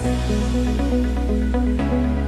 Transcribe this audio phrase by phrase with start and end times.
[0.00, 0.30] Thank
[2.22, 2.27] you.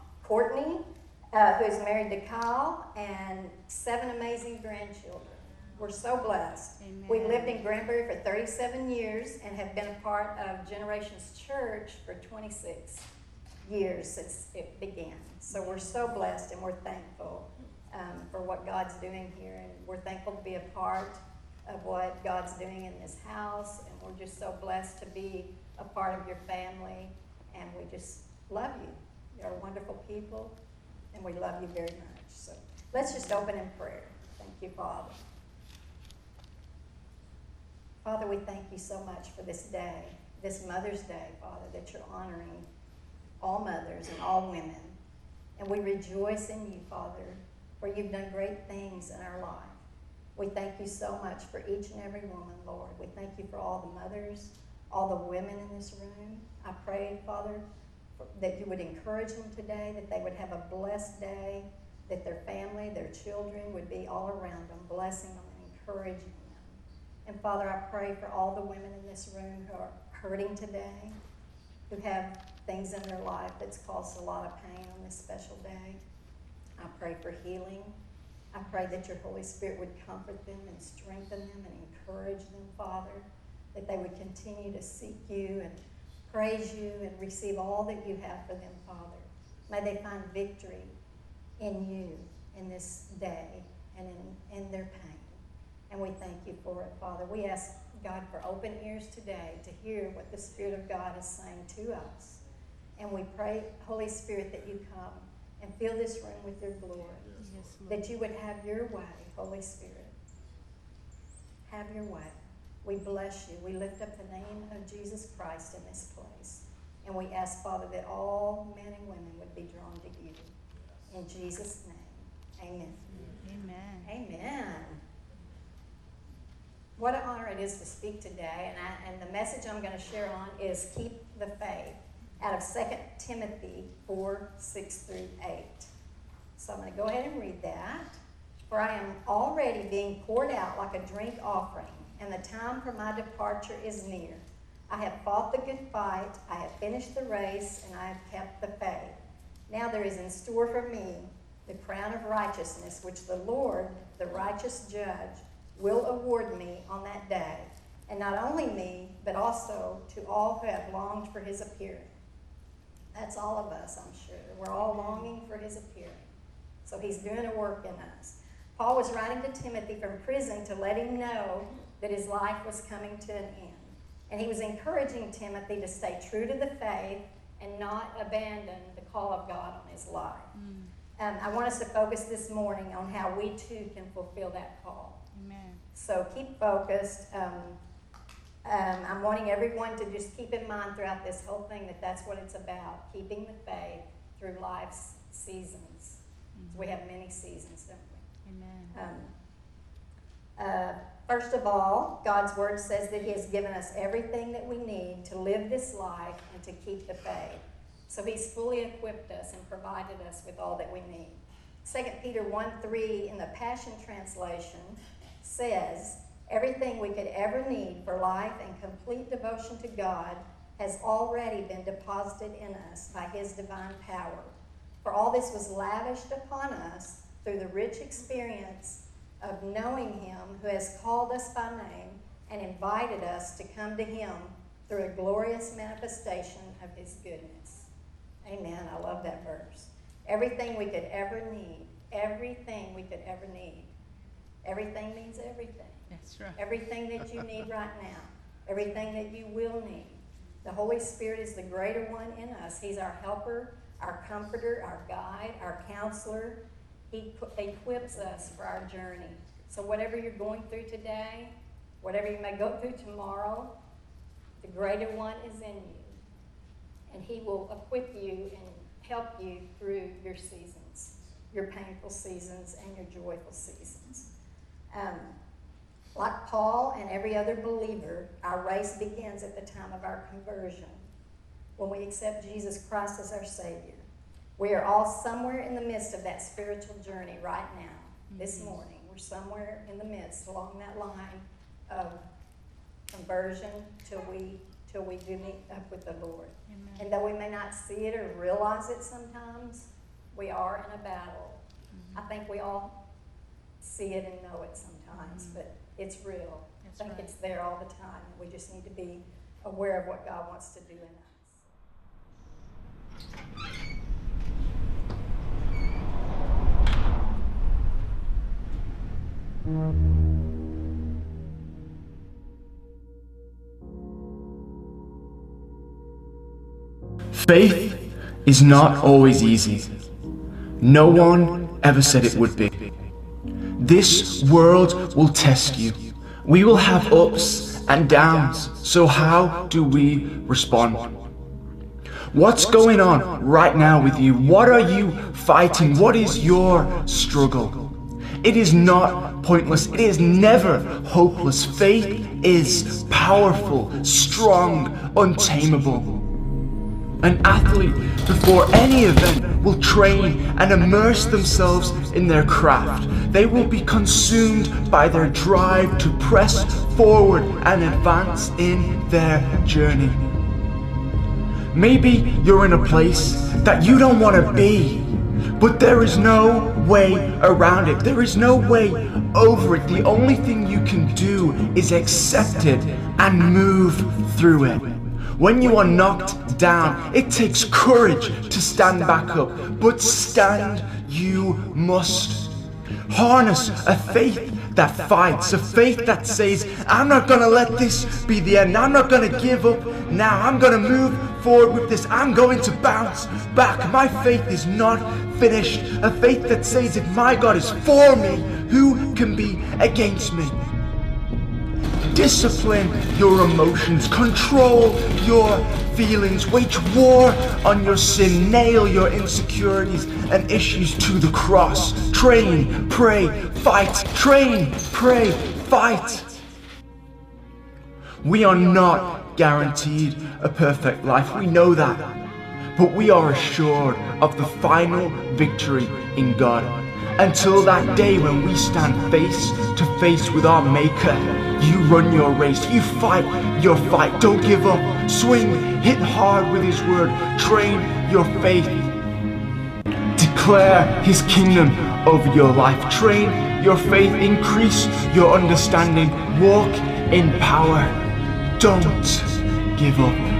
[0.23, 0.77] Courtney,
[1.33, 5.27] uh, who is married to Kyle, and seven amazing grandchildren.
[5.81, 6.81] We're so blessed.
[6.83, 7.09] Amen.
[7.09, 11.93] We lived in Granbury for 37 years and have been a part of Generations Church
[12.05, 13.01] for 26
[13.69, 15.15] years since it began.
[15.39, 17.49] So we're so blessed and we're thankful
[17.95, 19.55] um, for what God's doing here.
[19.63, 21.17] And we're thankful to be a part
[21.67, 23.79] of what God's doing in this house.
[23.79, 25.45] And we're just so blessed to be
[25.79, 27.09] a part of your family.
[27.55, 28.89] And we just love you.
[29.41, 30.55] You're wonderful people.
[31.13, 32.23] And we love you very much.
[32.29, 32.53] So
[32.93, 34.03] let's just open in prayer.
[34.37, 35.13] Thank you, Father.
[38.03, 40.03] Father, we thank you so much for this day,
[40.41, 42.65] this Mother's Day, Father, that you're honoring
[43.43, 44.75] all mothers and all women.
[45.59, 47.35] And we rejoice in you, Father,
[47.79, 49.71] for you've done great things in our life.
[50.35, 52.89] We thank you so much for each and every woman, Lord.
[52.99, 54.47] We thank you for all the mothers,
[54.91, 56.41] all the women in this room.
[56.65, 57.61] I pray, Father,
[58.39, 61.63] that you would encourage them today, that they would have a blessed day,
[62.09, 66.61] that their family, their children would be all around them, blessing them and encouraging them.
[67.27, 71.11] And Father, I pray for all the women in this room who are hurting today,
[71.89, 75.57] who have things in their life that's caused a lot of pain on this special
[75.63, 75.95] day.
[76.79, 77.83] I pray for healing.
[78.53, 82.65] I pray that your Holy Spirit would comfort them and strengthen them and encourage them,
[82.77, 83.23] Father,
[83.73, 85.71] that they would continue to seek you and
[86.31, 89.21] praise you and receive all that you have for them, Father.
[89.69, 90.85] May they find victory
[91.59, 92.17] in you
[92.57, 93.63] in this day
[93.97, 95.19] and in, in their pain.
[95.91, 97.25] And we thank you for it, Father.
[97.25, 97.71] We ask
[98.03, 101.93] God for open ears today to hear what the Spirit of God is saying to
[101.93, 102.39] us.
[102.99, 105.13] And we pray, Holy Spirit, that you come
[105.61, 107.03] and fill this room with your glory.
[107.53, 109.03] Yes, that you would have your way,
[109.35, 110.07] Holy Spirit.
[111.71, 112.21] Have your way.
[112.85, 113.57] We bless you.
[113.63, 116.61] We lift up the name of Jesus Christ in this place.
[117.05, 120.31] And we ask, Father, that all men and women would be drawn to you.
[121.15, 122.93] In Jesus' name, amen.
[123.49, 124.05] Amen.
[124.09, 124.75] Amen.
[126.97, 128.71] What an honor it is to speak today.
[128.71, 131.95] And, I, and the message I'm going to share on is keep the faith
[132.43, 132.83] out of 2
[133.17, 135.63] Timothy 4 6 through 8.
[136.57, 138.15] So I'm going to go ahead and read that.
[138.69, 141.85] For I am already being poured out like a drink offering,
[142.21, 144.35] and the time for my departure is near.
[144.91, 148.61] I have fought the good fight, I have finished the race, and I have kept
[148.61, 149.17] the faith.
[149.71, 151.15] Now there is in store for me
[151.67, 153.87] the crown of righteousness, which the Lord,
[154.19, 155.39] the righteous judge,
[155.79, 157.57] will award me on that day.
[158.09, 162.01] And not only me, but also to all who have longed for his appearing.
[163.15, 164.35] That's all of us, I'm sure.
[164.59, 166.11] We're all longing for his appearing.
[166.85, 168.35] So he's doing a work in us.
[168.77, 171.67] Paul was writing to Timothy from prison to let him know
[172.01, 173.73] that his life was coming to an end.
[174.31, 177.21] And he was encouraging Timothy to stay true to the faith
[177.61, 180.33] and not abandon the call of God on his life.
[180.57, 180.83] Mm.
[181.19, 184.83] Um, I want us to focus this morning on how we too can fulfill that
[184.83, 185.23] call.
[185.45, 185.77] Amen.
[185.93, 187.27] So keep focused.
[187.33, 187.53] Um,
[188.65, 192.23] um, I'm wanting everyone to just keep in mind throughout this whole thing that that's
[192.23, 194.01] what it's about keeping the faith
[194.39, 196.17] through life's seasons.
[196.57, 196.79] Mm-hmm.
[196.79, 198.65] we have many seasons, don't we?
[198.65, 199.17] Amen.
[200.59, 200.93] Um, uh,
[201.27, 205.25] first of all, God's Word says that He has given us everything that we need
[205.25, 207.59] to live this life and to keep the faith.
[208.07, 211.31] So He's fully equipped us and provided us with all that we need.
[211.91, 214.79] 2 Peter 1 3 in the Passion Translation
[215.41, 216.17] says,
[216.49, 220.35] Everything we could ever need for life and complete devotion to God
[220.79, 224.43] has already been deposited in us by His divine power.
[225.03, 229.03] For all this was lavished upon us through the rich experience
[229.43, 232.09] of knowing Him who has called us by name
[232.49, 234.31] and invited us to come to Him
[234.89, 237.85] through a glorious manifestation of His goodness.
[238.47, 238.87] Amen.
[238.93, 239.87] I love that verse.
[240.27, 243.85] Everything we could ever need, everything we could ever need.
[244.65, 245.87] Everything means everything.
[246.09, 246.51] That's right.
[246.59, 248.19] Everything that you need right now,
[248.67, 250.07] everything that you will need.
[250.63, 252.79] The Holy Spirit is the greater one in us.
[252.79, 256.59] He's our helper, our comforter, our guide, our counselor.
[257.11, 259.25] He equips us for our journey.
[259.67, 261.49] So, whatever you're going through today,
[262.01, 263.69] whatever you may go through tomorrow,
[264.61, 267.13] the greater one is in you.
[267.13, 268.71] And He will equip you and
[269.01, 271.15] help you through your seasons,
[271.53, 274.31] your painful seasons and your joyful seasons.
[274.95, 275.19] Um,
[276.15, 280.89] like Paul and every other believer, our race begins at the time of our conversion,
[281.77, 284.00] when we accept Jesus Christ as our Savior.
[284.61, 288.37] We are all somewhere in the midst of that spiritual journey right now, mm-hmm.
[288.37, 288.99] this morning.
[289.09, 291.41] We're somewhere in the midst along that line
[291.89, 292.11] of
[293.11, 293.71] conversion
[294.07, 294.59] till we
[294.91, 296.49] till we do meet up with the Lord.
[296.69, 296.93] Amen.
[296.99, 299.87] And though we may not see it or realize it sometimes,
[300.37, 301.53] we are in a battle.
[301.87, 302.19] Mm-hmm.
[302.19, 303.11] I think we all
[303.79, 305.55] see it and know it sometimes, mm-hmm.
[305.55, 306.67] but it's real.
[306.83, 307.23] That's I think right.
[307.23, 308.21] it's there all the time.
[308.39, 309.23] We just need to be
[309.65, 311.20] aware of what God wants to do in us.
[327.51, 327.97] Faith
[328.45, 329.83] is not always easy.
[330.79, 332.71] No one ever said it would be.
[333.77, 335.91] This world will test you.
[336.45, 338.69] We will have ups and downs.
[338.87, 341.20] So, how do we respond?
[342.33, 344.33] What's going on right now with you?
[344.33, 345.99] What are you fighting?
[345.99, 347.91] What is your struggle?
[348.45, 349.87] It is not pointless.
[349.87, 351.65] It is never hopeless.
[351.65, 355.97] Faith is powerful, strong, untamable.
[357.21, 357.95] An athlete,
[358.25, 363.09] before any event, will train and immerse themselves in their craft.
[363.33, 366.63] They will be consumed by their drive to press
[366.95, 370.30] forward and advance in their journey.
[371.73, 373.33] Maybe you're in a place
[373.63, 374.97] that you don't want to be,
[375.59, 377.99] but there is no way around it.
[378.03, 378.91] There is no way
[379.35, 379.87] over it.
[379.87, 382.83] The only thing you can do is accept it
[383.19, 383.95] and move
[384.35, 384.79] through it.
[385.37, 391.53] When you are knocked down, it takes courage to stand back up, but stand you
[391.73, 392.51] must.
[393.09, 398.39] Harness a faith that fights, a faith that says, I'm not gonna let this be
[398.39, 398.77] the end.
[398.77, 400.41] I'm not gonna give up now.
[400.41, 401.13] I'm gonna move
[401.43, 402.05] forward with this.
[402.09, 403.25] I'm going to bounce
[403.55, 403.91] back.
[403.91, 404.99] My faith is not
[405.39, 405.81] finished.
[406.03, 408.37] A faith that says, if my God is for me,
[408.69, 410.49] who can be against me?
[412.21, 412.87] Discipline
[413.17, 415.57] your emotions, control your
[415.95, 417.31] feelings, wage war
[417.65, 422.11] on your sin, nail your insecurities and issues to the cross.
[422.11, 423.27] Train, pray,
[423.65, 425.31] fight, train, pray,
[425.65, 426.23] fight.
[428.23, 432.77] We are not guaranteed a perfect life, we know that.
[432.77, 436.80] But we are assured of the final victory in God.
[437.19, 441.15] Until that day when we stand face to face with our Maker,
[441.61, 443.25] you run your race, you fight
[443.63, 445.09] your fight, don't give up.
[445.09, 448.65] Swing, hit hard with His word, train your faith.
[450.17, 451.69] Declare His kingdom
[452.07, 453.29] over your life, train
[453.63, 456.73] your faith, increase your understanding, walk
[457.13, 457.85] in power.
[458.59, 458.81] Don't
[459.77, 460.30] give up.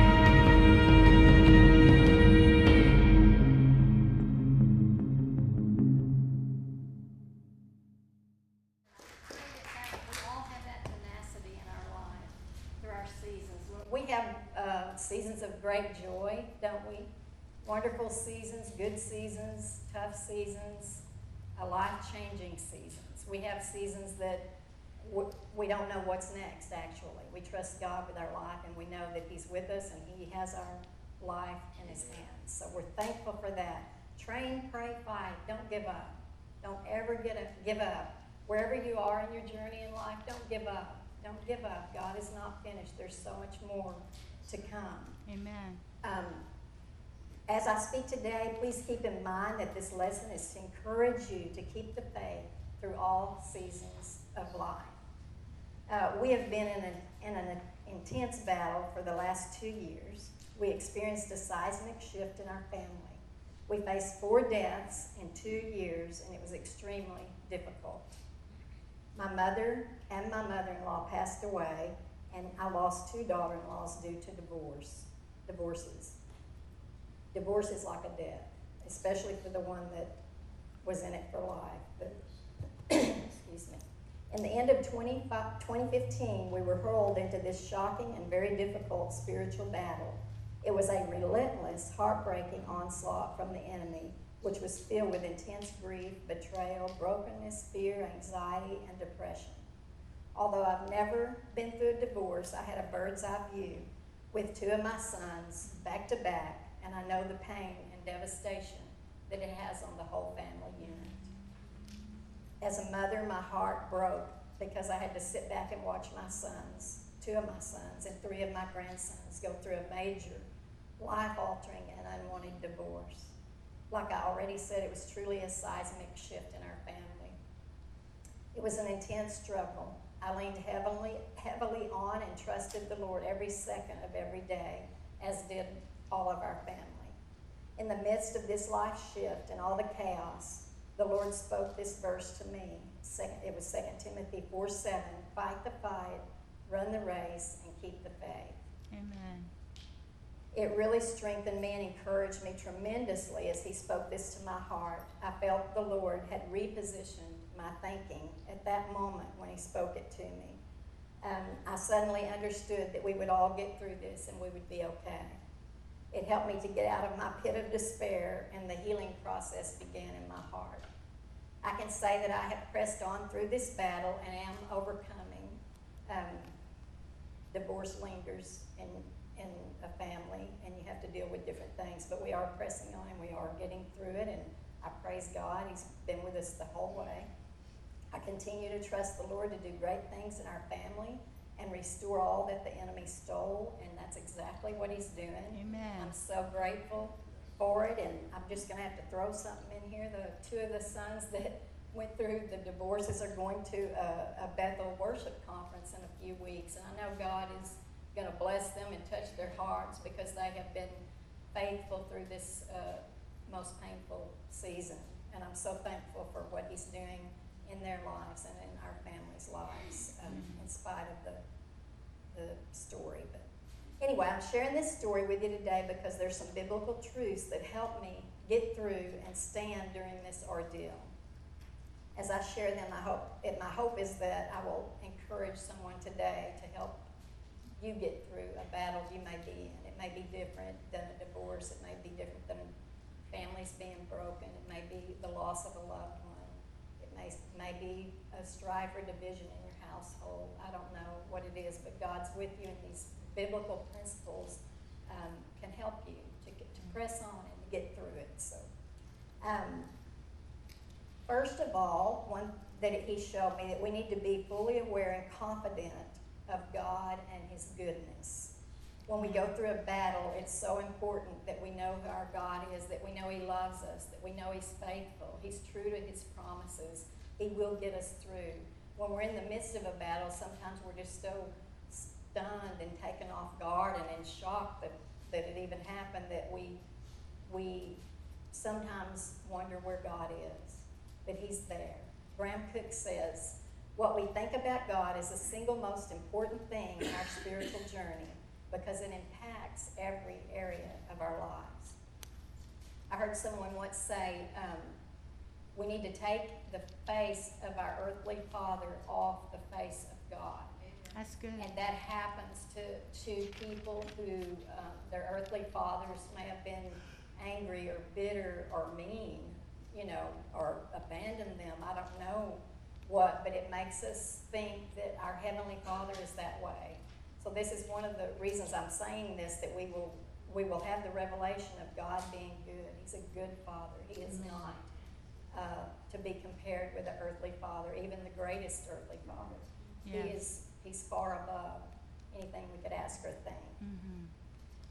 [17.71, 21.03] Wonderful seasons, good seasons, tough seasons,
[21.61, 23.25] a life-changing seasons.
[23.29, 24.57] We have seasons that
[25.55, 27.23] we don't know what's next, actually.
[27.33, 30.29] We trust God with our life, and we know that He's with us and He
[30.31, 32.47] has our life in His hands.
[32.47, 33.93] So we're thankful for that.
[34.19, 35.31] Train, pray, fight.
[35.47, 36.13] Don't give up.
[36.61, 38.21] Don't ever get a, give up.
[38.47, 41.05] Wherever you are in your journey in life, don't give up.
[41.23, 41.93] Don't give up.
[41.93, 42.97] God is not finished.
[42.97, 43.95] There's so much more
[44.49, 45.05] to come.
[45.29, 45.77] Amen.
[46.03, 46.25] Um,
[47.51, 51.49] as I speak today, please keep in mind that this lesson is to encourage you
[51.53, 52.45] to keep the faith
[52.79, 54.77] through all seasons of life.
[55.91, 60.29] Uh, we have been in an, in an intense battle for the last two years.
[60.57, 62.87] We experienced a seismic shift in our family.
[63.67, 68.15] We faced four deaths in two years, and it was extremely difficult.
[69.17, 71.91] My mother and my mother in law passed away,
[72.33, 75.03] and I lost two daughter in laws due to divorce,
[75.47, 76.13] divorces.
[77.33, 78.43] Divorce is like a death,
[78.87, 80.17] especially for the one that
[80.85, 81.81] was in it for life.
[81.99, 82.15] But,
[82.89, 83.77] excuse me.
[84.33, 89.13] In the end of 20, 2015, we were hurled into this shocking and very difficult
[89.13, 90.13] spiritual battle.
[90.63, 94.11] It was a relentless, heartbreaking onslaught from the enemy,
[94.41, 99.51] which was filled with intense grief, betrayal, brokenness, fear, anxiety, and depression.
[100.35, 103.77] Although I've never been through a divorce, I had a bird's eye view
[104.33, 108.79] with two of my sons back to back, and I know the pain and devastation
[109.29, 110.97] that it has on the whole family unit.
[112.61, 114.27] As a mother, my heart broke
[114.59, 118.21] because I had to sit back and watch my sons, two of my sons and
[118.21, 120.39] three of my grandsons, go through a major,
[120.99, 123.25] life altering, and unwanted divorce.
[123.91, 127.31] Like I already said, it was truly a seismic shift in our family.
[128.55, 129.97] It was an intense struggle.
[130.21, 134.81] I leaned heavily, heavily on and trusted the Lord every second of every day,
[135.23, 135.65] as did
[136.11, 136.81] all of our family.
[137.79, 141.99] In the midst of this life shift and all the chaos, the Lord spoke this
[141.99, 142.77] verse to me.
[143.43, 144.99] It was 2 Timothy 4 7.
[145.35, 146.21] Fight the fight,
[146.69, 148.55] run the race, and keep the faith.
[148.93, 149.45] Amen.
[150.55, 155.03] It really strengthened me and encouraged me tremendously as He spoke this to my heart.
[155.23, 160.11] I felt the Lord had repositioned my thinking at that moment when He spoke it
[160.17, 160.59] to me.
[161.23, 164.83] Um, I suddenly understood that we would all get through this and we would be
[164.83, 165.25] okay.
[166.13, 169.75] It helped me to get out of my pit of despair, and the healing process
[169.75, 170.83] began in my heart.
[171.63, 175.47] I can say that I have pressed on through this battle and am overcoming.
[176.09, 176.37] Um,
[177.53, 178.87] divorce lingers in,
[179.41, 179.49] in
[179.83, 183.07] a family, and you have to deal with different things, but we are pressing on
[183.09, 184.41] and we are getting through it, and
[184.83, 185.63] I praise God.
[185.69, 187.25] He's been with us the whole way.
[188.13, 191.17] I continue to trust the Lord to do great things in our family
[191.61, 195.45] and restore all that the enemy stole, and that's exactly what he's doing.
[195.59, 196.01] Amen.
[196.01, 197.17] I'm so grateful
[197.57, 200.11] for it, and I'm just going to have to throw something in here.
[200.11, 201.61] The two of the sons that
[201.93, 206.35] went through the divorces are going to a, a Bethel worship conference in a few
[206.43, 207.71] weeks, and I know God is
[208.15, 210.89] going to bless them and touch their hearts because they have been
[211.53, 212.97] faithful through this uh,
[213.51, 214.97] most painful season,
[215.33, 217.29] and I'm so thankful for what He's doing
[217.71, 220.13] in their lives and in our families' lives,
[220.71, 221.31] spite of the
[222.35, 223.23] the story.
[223.31, 223.47] But
[224.01, 228.01] anyway, I'm sharing this story with you today because there's some biblical truths that help
[228.01, 230.99] me get through and stand during this ordeal.
[232.17, 235.95] As I share them, I hope it, my hope is that I will encourage someone
[236.03, 236.99] today to help
[237.81, 239.87] you get through a battle you may be in.
[239.87, 241.71] It may be different than a divorce.
[241.71, 242.57] It may be different than
[243.31, 244.49] families being broken.
[244.49, 246.30] It may be the loss of a loved one.
[247.21, 250.49] May, may be a strife or division in your household.
[250.65, 254.59] I don't know what it is, but God's with you, and these biblical principles
[255.09, 258.31] um, can help you to, get, to press on and to get through it.
[258.37, 258.57] So,
[259.45, 259.83] um,
[261.27, 262.51] first of all, one
[262.81, 265.93] that He showed me that we need to be fully aware and confident
[266.51, 268.50] of God and His goodness.
[269.11, 272.65] When we go through a battle, it's so important that we know who our God
[272.77, 275.97] is, that we know He loves us, that we know He's faithful, He's true to
[275.97, 277.07] His promises.
[277.37, 278.55] He will get us through
[278.95, 281.33] when we're in the midst of a battle, sometimes we're just so
[281.89, 284.93] stunned and taken off guard and in shock that,
[285.33, 286.79] that it even happened that we,
[287.51, 287.97] we
[288.53, 290.75] sometimes wonder where God is.
[291.25, 291.97] But He's there.
[292.37, 293.55] Graham Cooke says,
[293.97, 298.31] What we think about God is the single most important thing in our spiritual journey
[298.71, 301.93] because it impacts every area of our lives.
[303.11, 304.77] I heard someone once say, um,
[305.75, 310.59] we need to take the face of our earthly father off the face of God.
[311.15, 311.53] That's good.
[311.53, 314.33] And that happens to, to people who,
[314.77, 316.89] um, their earthly fathers may have been
[317.43, 319.39] angry or bitter or mean,
[319.97, 321.73] you know, or abandoned them.
[321.83, 322.53] I don't know
[323.07, 326.95] what, but it makes us think that our Heavenly Father is that way.
[327.43, 330.13] So this is one of the reasons I'm saying this, that we will,
[330.53, 332.91] we will have the revelation of God being good.
[333.03, 333.97] He's a good Father.
[334.07, 334.75] He is not
[335.57, 339.55] uh, to be compared with the earthly Father, even the greatest earthly Father.
[340.05, 341.81] He is, he's far above
[342.35, 343.57] anything we could ask or think.
[343.83, 344.25] Mhm.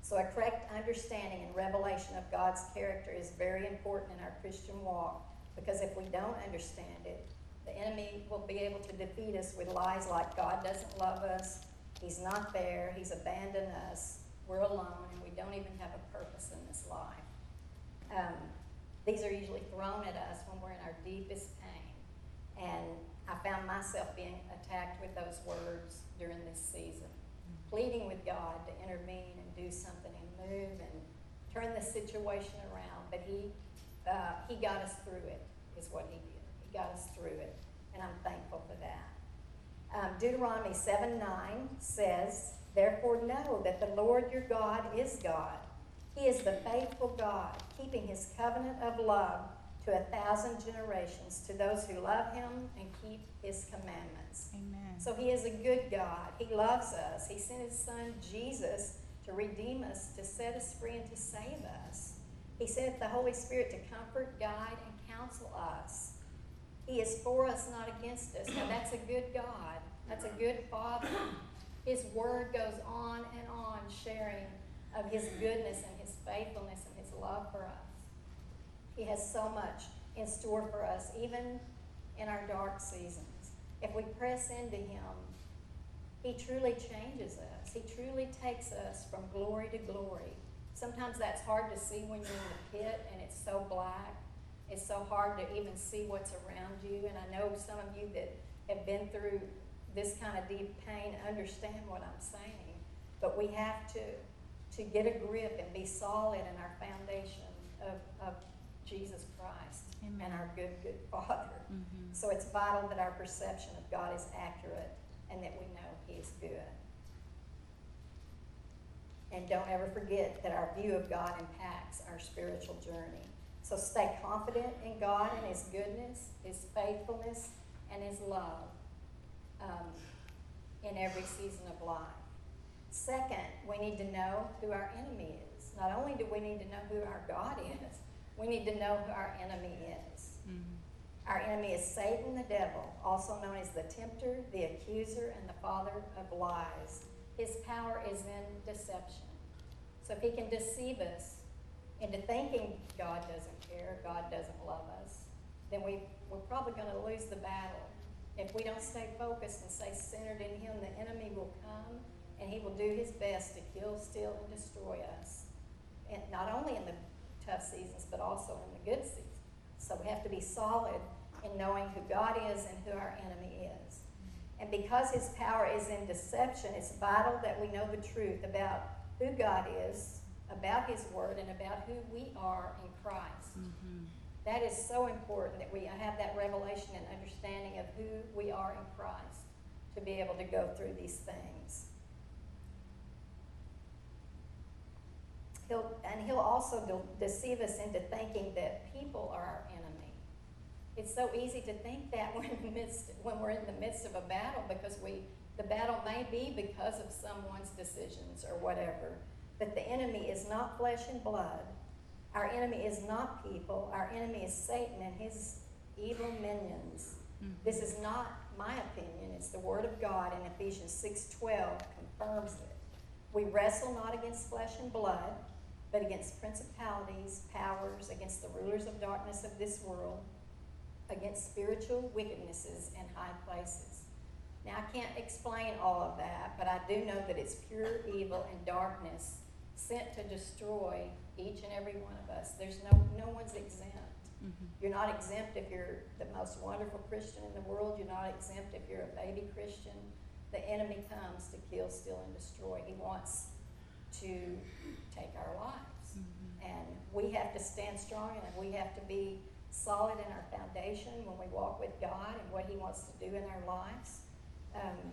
[0.02, 4.82] So a correct understanding and revelation of God's character is very important in our Christian
[4.84, 5.22] walk
[5.56, 7.26] because if we don't understand it,
[7.64, 11.60] the enemy will be able to defeat us with lies like God doesn't love us,
[12.00, 16.50] He's not there, He's abandoned us, we're alone, and we don't even have a purpose
[16.52, 17.28] in this life.
[18.10, 18.34] Um,
[19.06, 21.94] these are usually thrown at us when we're in our deepest pain.
[22.58, 27.08] And I found myself being attacked with those words during this season,
[27.70, 30.96] pleading with God to intervene and do something and move and
[31.54, 33.06] turn the situation around.
[33.10, 33.52] But He,
[34.10, 35.42] uh, He got us through it,
[35.78, 36.42] is what He did.
[36.66, 37.56] He got us through it,
[37.94, 39.19] and I'm thankful for that.
[39.94, 41.28] Um, Deuteronomy 7 9
[41.78, 45.58] says, Therefore know that the Lord your God is God.
[46.16, 49.40] He is the faithful God, keeping his covenant of love
[49.84, 54.50] to a thousand generations to those who love him and keep his commandments.
[54.54, 54.98] Amen.
[54.98, 56.28] So he is a good God.
[56.38, 57.28] He loves us.
[57.28, 61.64] He sent his son Jesus to redeem us, to set us free, and to save
[61.88, 62.14] us.
[62.58, 66.12] He sent the Holy Spirit to comfort, guide, and counsel us.
[66.90, 68.48] He is for us, not against us.
[68.48, 69.78] Now that's a good God.
[70.08, 71.06] That's a good Father.
[71.86, 74.46] His word goes on and on, sharing
[74.98, 77.94] of his goodness and his faithfulness and his love for us.
[78.96, 79.84] He has so much
[80.16, 81.60] in store for us, even
[82.18, 83.52] in our dark seasons.
[83.82, 85.14] If we press into him,
[86.24, 87.72] he truly changes us.
[87.72, 90.34] He truly takes us from glory to glory.
[90.74, 92.34] Sometimes that's hard to see when you're in
[92.72, 94.16] the pit and it's so black.
[94.70, 97.08] It's so hard to even see what's around you.
[97.08, 98.32] And I know some of you that
[98.68, 99.40] have been through
[99.94, 102.74] this kind of deep pain understand what I'm saying.
[103.20, 104.00] But we have to
[104.76, 107.42] to get a grip and be solid in our foundation
[107.82, 108.34] of, of
[108.86, 110.20] Jesus Christ Amen.
[110.24, 111.50] and our good, good Father.
[111.72, 112.14] Mhm.
[112.14, 114.92] So it's vital that our perception of God is accurate
[115.28, 116.62] and that we know He is good.
[119.32, 123.26] And don't ever forget that our view of God impacts our spiritual journey.
[123.70, 127.50] So stay confident in God and His goodness, His faithfulness,
[127.94, 128.66] and His love
[129.62, 129.86] um,
[130.82, 132.00] in every season of life.
[132.90, 135.70] Second, we need to know who our enemy is.
[135.78, 137.98] Not only do we need to know who our God is,
[138.36, 139.78] we need to know who our enemy
[140.14, 140.30] is.
[140.48, 140.64] Mhm.
[141.28, 145.54] Our enemy is Satan the devil, also known as the tempter, the accuser, and the
[145.62, 147.02] father of lies.
[147.36, 149.28] His power is in deception.
[150.02, 151.36] So if he can deceive us
[152.00, 155.18] into thinking God doesn't care, God doesn't love us,
[155.70, 157.86] then we, we're probably going to lose the battle.
[158.38, 161.98] If we don't stay focused and stay centered in him, the enemy will come
[162.40, 165.44] and he will do his best to kill, steal, and destroy us.
[166.10, 166.92] And not only in the
[167.46, 169.26] tough seasons, but also in the good seasons.
[169.78, 171.00] So we have to be solid
[171.44, 174.00] in knowing who God is and who our enemy is.
[174.60, 178.82] And because his power is in deception, it's vital that we know the truth about
[179.18, 180.19] who God is,
[180.52, 183.58] about his word, and about who we are in Christ.
[183.58, 184.06] Mhm.
[184.44, 188.72] That is so important that we have that revelation and understanding of who we are
[188.72, 189.42] in Christ
[189.94, 191.86] to be able to go through these things.
[195.68, 200.12] He'll, and he'll also de- deceive us into thinking that people are our enemy.
[200.96, 204.04] It's so easy to think that when, in the midst, when we're in the midst
[204.04, 205.22] of a battle because we,
[205.56, 209.18] the battle may be because of someone's decisions or whatever.
[209.60, 211.60] But the enemy is not flesh and blood.
[212.34, 213.90] Our enemy is not people.
[213.92, 215.60] Our enemy is Satan and his
[215.98, 217.16] evil minions.
[217.42, 217.62] Mhm.
[217.62, 219.32] This is not my opinion.
[219.32, 222.76] It's the word of God in Ephesians 6:12 confirms it.
[223.34, 225.44] We wrestle not against flesh and blood,
[225.92, 230.24] but against principalities, powers, against the rulers of darkness of this world,
[231.10, 234.04] against spiritual wickednesses in high places.
[234.64, 238.44] Now I can't explain all of that, but I do know that it's pure evil
[238.50, 239.40] and darkness
[239.80, 242.52] sent to destroy each and every one of us.
[242.58, 243.96] There's no no one's exempt.
[244.42, 244.68] Mhm.
[244.80, 247.98] You're not exempt if you're the most wonderful Christian in the world.
[247.98, 249.96] You're not exempt if you're a baby Christian.
[250.52, 252.82] The enemy comes to kill, steal, and destroy.
[252.86, 253.48] He wants
[254.20, 254.58] to
[255.14, 256.08] take our lives.
[256.16, 256.64] Mhm.
[256.64, 261.24] And we have to stand strong and we have to be solid in our foundation
[261.26, 264.20] when we walk with God and what He wants to do in our lives.
[264.74, 265.12] Um,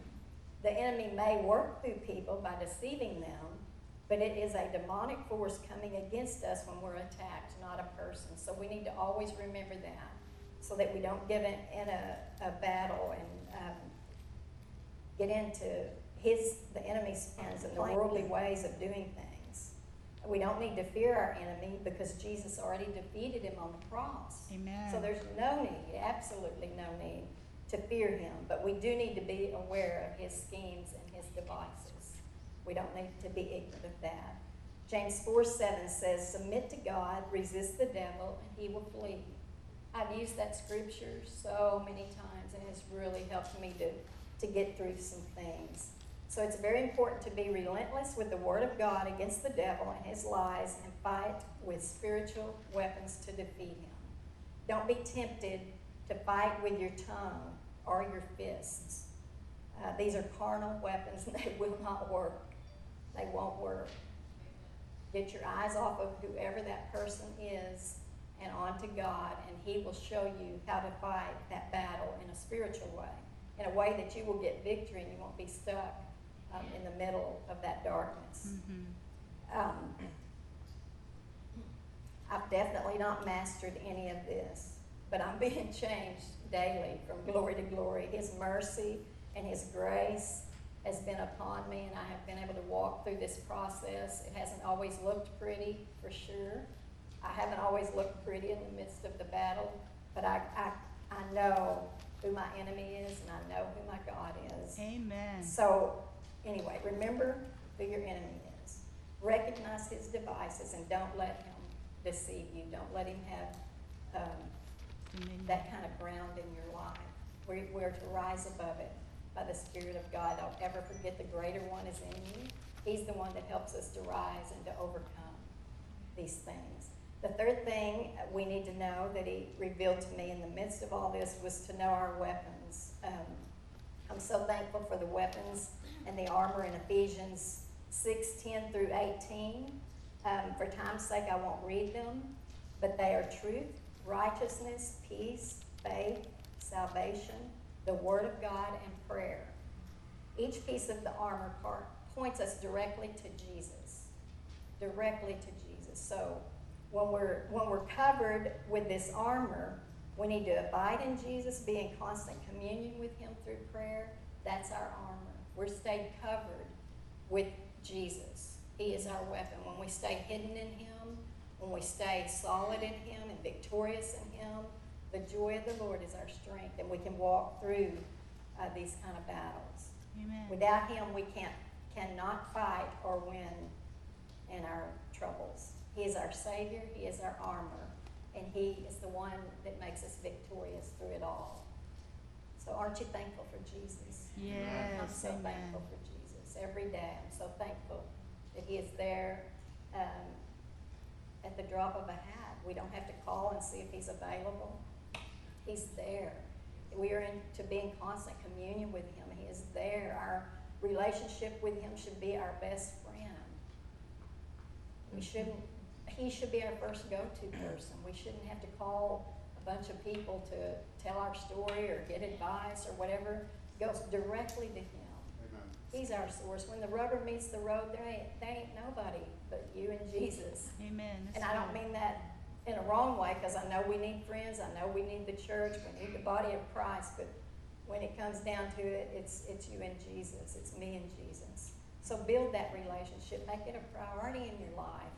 [0.61, 3.66] the enemy may work through people by deceiving them,
[4.09, 8.37] but it is a demonic force coming against us when we're attacked, not a person.
[8.37, 10.11] So we need to always remember that
[10.61, 13.77] so that we don't get in, in a, a battle and um,
[15.17, 19.71] get into his, the enemy's plans and the worldly ways of doing things.
[20.25, 24.43] We don't need to fear our enemy because Jesus already defeated him on the cross.
[24.53, 24.91] Amen.
[24.91, 27.23] So there's no need, absolutely no need
[27.69, 31.25] to fear him, but we do need to be aware of his schemes and his
[31.27, 31.86] devices.
[32.67, 34.41] We don't need to be ignorant of that.
[34.89, 39.23] James 4 7 says, Submit to God, resist the devil, and he will flee.
[39.95, 44.77] I've used that scripture so many times, and it's really helped me to, to get
[44.77, 45.87] through some things.
[46.29, 49.95] So it's very important to be relentless with the Word of God against the devil
[49.95, 53.97] and his lies and fight with spiritual weapons to defeat him.
[54.67, 55.61] Don't be tempted
[56.09, 59.05] to fight with your tongue or your fists.
[59.81, 62.46] Uh, these are carnal weapons and they will not work.
[65.13, 65.31] They won't work.
[65.31, 67.95] Get your eyes off of whoever that person is
[68.41, 72.35] and onto God, and He will show you how to fight that battle in a
[72.35, 73.09] spiritual way,
[73.59, 75.95] in a way that you will get victory and you won't be stuck
[76.53, 78.53] um, in the middle of that darkness.
[78.69, 78.85] Mhm.
[79.57, 79.95] Um,
[82.29, 84.73] I've definitely not mastered any of this,
[85.09, 88.07] but I'm being changed daily from glory to glory.
[88.11, 88.99] His mercy
[89.35, 90.43] and His grace
[90.87, 94.23] has been upon me, and I have been able to walk through this process.
[94.25, 96.61] It hasn't always looked pretty, for sure.
[97.21, 99.71] I haven't always looked pretty in the midst of the battle,
[100.15, 100.71] but I, I,
[101.11, 101.83] I know
[102.23, 104.79] who my enemy is, and I know who my God is.
[104.79, 105.43] Amen.
[105.43, 106.01] So,
[106.45, 107.35] anyway, remember
[107.77, 108.79] who your enemy is.
[109.21, 112.63] Recognize his devices and don't let him deceive you.
[112.71, 116.97] Don't let him have um, that kind of ground in your life.
[117.45, 118.91] We're, we're to rise above it
[119.37, 120.37] by the Spirit of God.
[120.39, 122.47] Don't ever forget the greater one is in you.
[122.83, 125.37] He's the one that helps us to rise and to overcome
[126.15, 126.89] these things.
[127.21, 130.81] The third thing we need to know that he revealed to me in the midst
[130.81, 132.93] of all this was to know our weapons.
[133.03, 133.13] Um,
[134.09, 135.69] I'm so thankful for the weapons
[136.07, 139.71] and the armor in Ephesians 6 10 through 18.
[140.25, 142.21] Um, for time's sake, I won't read them,
[142.81, 146.25] but they are truth, righteousness, peace, faith,
[146.59, 147.35] salvation,
[147.87, 149.47] the Word of God, and prayer.
[150.37, 154.03] Each piece of the armor part points us directly to Jesus.
[154.79, 155.99] Directly to Jesus.
[155.99, 156.37] So
[156.91, 159.79] when we're when we're covered with this armor,
[160.17, 164.11] we need to abide in Jesus, be in constant communion with Him through prayer.
[164.43, 165.33] That's our armor.
[165.55, 166.67] We're stayed covered
[167.29, 167.47] with
[167.83, 168.57] Jesus.
[168.77, 169.57] He is our weapon.
[169.63, 171.17] When we stay hidden in Him,
[171.59, 174.65] when we stay solid in Him and victorious in Him,
[175.17, 177.91] the joy of the Lord is our strength, and we can walk through
[178.59, 179.89] uh, these kind of battles.
[180.21, 180.45] Amen.
[180.49, 181.53] Without Him, we can't
[181.95, 183.57] cannot fight or win
[184.55, 185.71] in our troubles.
[185.95, 186.81] He is our Savior.
[186.93, 187.87] He is our armor,
[188.35, 191.65] and He is the one that makes us victorious through it all.
[192.63, 194.27] So, aren't you thankful for Jesus?
[194.37, 195.41] Yes, I'm so Amen.
[195.43, 197.13] thankful for Jesus every day.
[197.23, 198.03] I'm so thankful
[198.55, 199.43] that He is there
[199.95, 200.27] um,
[201.43, 202.57] at the drop of a hat.
[202.65, 204.79] We don't have to call and see if He's available.
[205.67, 206.33] He's there.
[206.95, 209.25] We are in, to be in constant communion with Him.
[209.35, 210.17] He is there.
[210.19, 210.47] Our
[210.81, 213.33] relationship with Him should be our best friend.
[215.11, 215.29] We mm-hmm.
[215.29, 215.55] shouldn't.
[216.07, 217.95] He should be our first go-to person.
[218.03, 222.23] We shouldn't have to call a bunch of people to tell our story or get
[222.23, 223.45] advice or whatever.
[223.79, 225.07] It goes directly to Him.
[225.91, 226.67] He's our source.
[226.67, 230.69] When the rubber meets the road, there ain't, there ain't nobody but you and Jesus.
[230.85, 231.29] Amen.
[231.35, 232.36] And I don't mean that
[232.67, 235.41] in a wrong way, because I know we need friends, I know we need the
[235.41, 237.27] church, we need the body of Christ, but
[237.87, 241.71] when it comes down to it, it's, it's you and Jesus, it's me and Jesus.
[242.01, 245.15] So build that relationship, make it a priority in your life,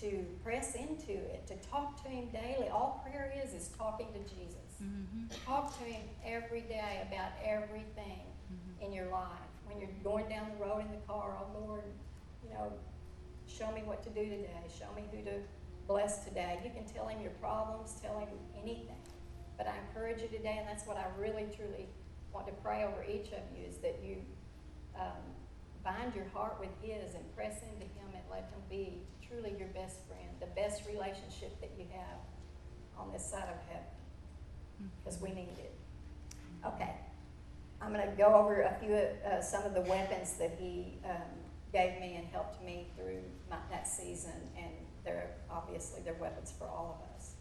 [0.00, 2.68] to press into it, to talk to Him daily.
[2.68, 4.56] All prayer is, is talking to Jesus.
[4.82, 5.28] Mhm.
[5.44, 8.86] Talk to Him every day about everything Mhm.
[8.86, 9.28] in your life.
[9.66, 11.84] When you're going down the road in the car, oh Lord,
[12.42, 12.72] you know,
[13.46, 14.62] show me what to do today.
[14.78, 15.42] Show me who to
[15.86, 16.58] bless today.
[16.64, 18.28] You can tell him your problems, tell him
[18.60, 18.96] anything.
[19.56, 21.86] But I encourage you today, and that's what I really, truly
[22.32, 24.16] want to pray over each of you, is that you
[24.96, 25.22] um,
[25.84, 29.68] bind your heart with his and press into him and let him be truly your
[29.68, 32.18] best friend, the best relationship that you have
[32.98, 35.74] on this side of heaven, because we need it.
[36.64, 36.94] Okay.
[37.82, 41.32] I'm going to go over a few, uh, some of the weapons that he um,
[41.72, 44.70] gave me and helped me through my, that season, and
[45.04, 47.32] they're obviously they're weapons for all of us.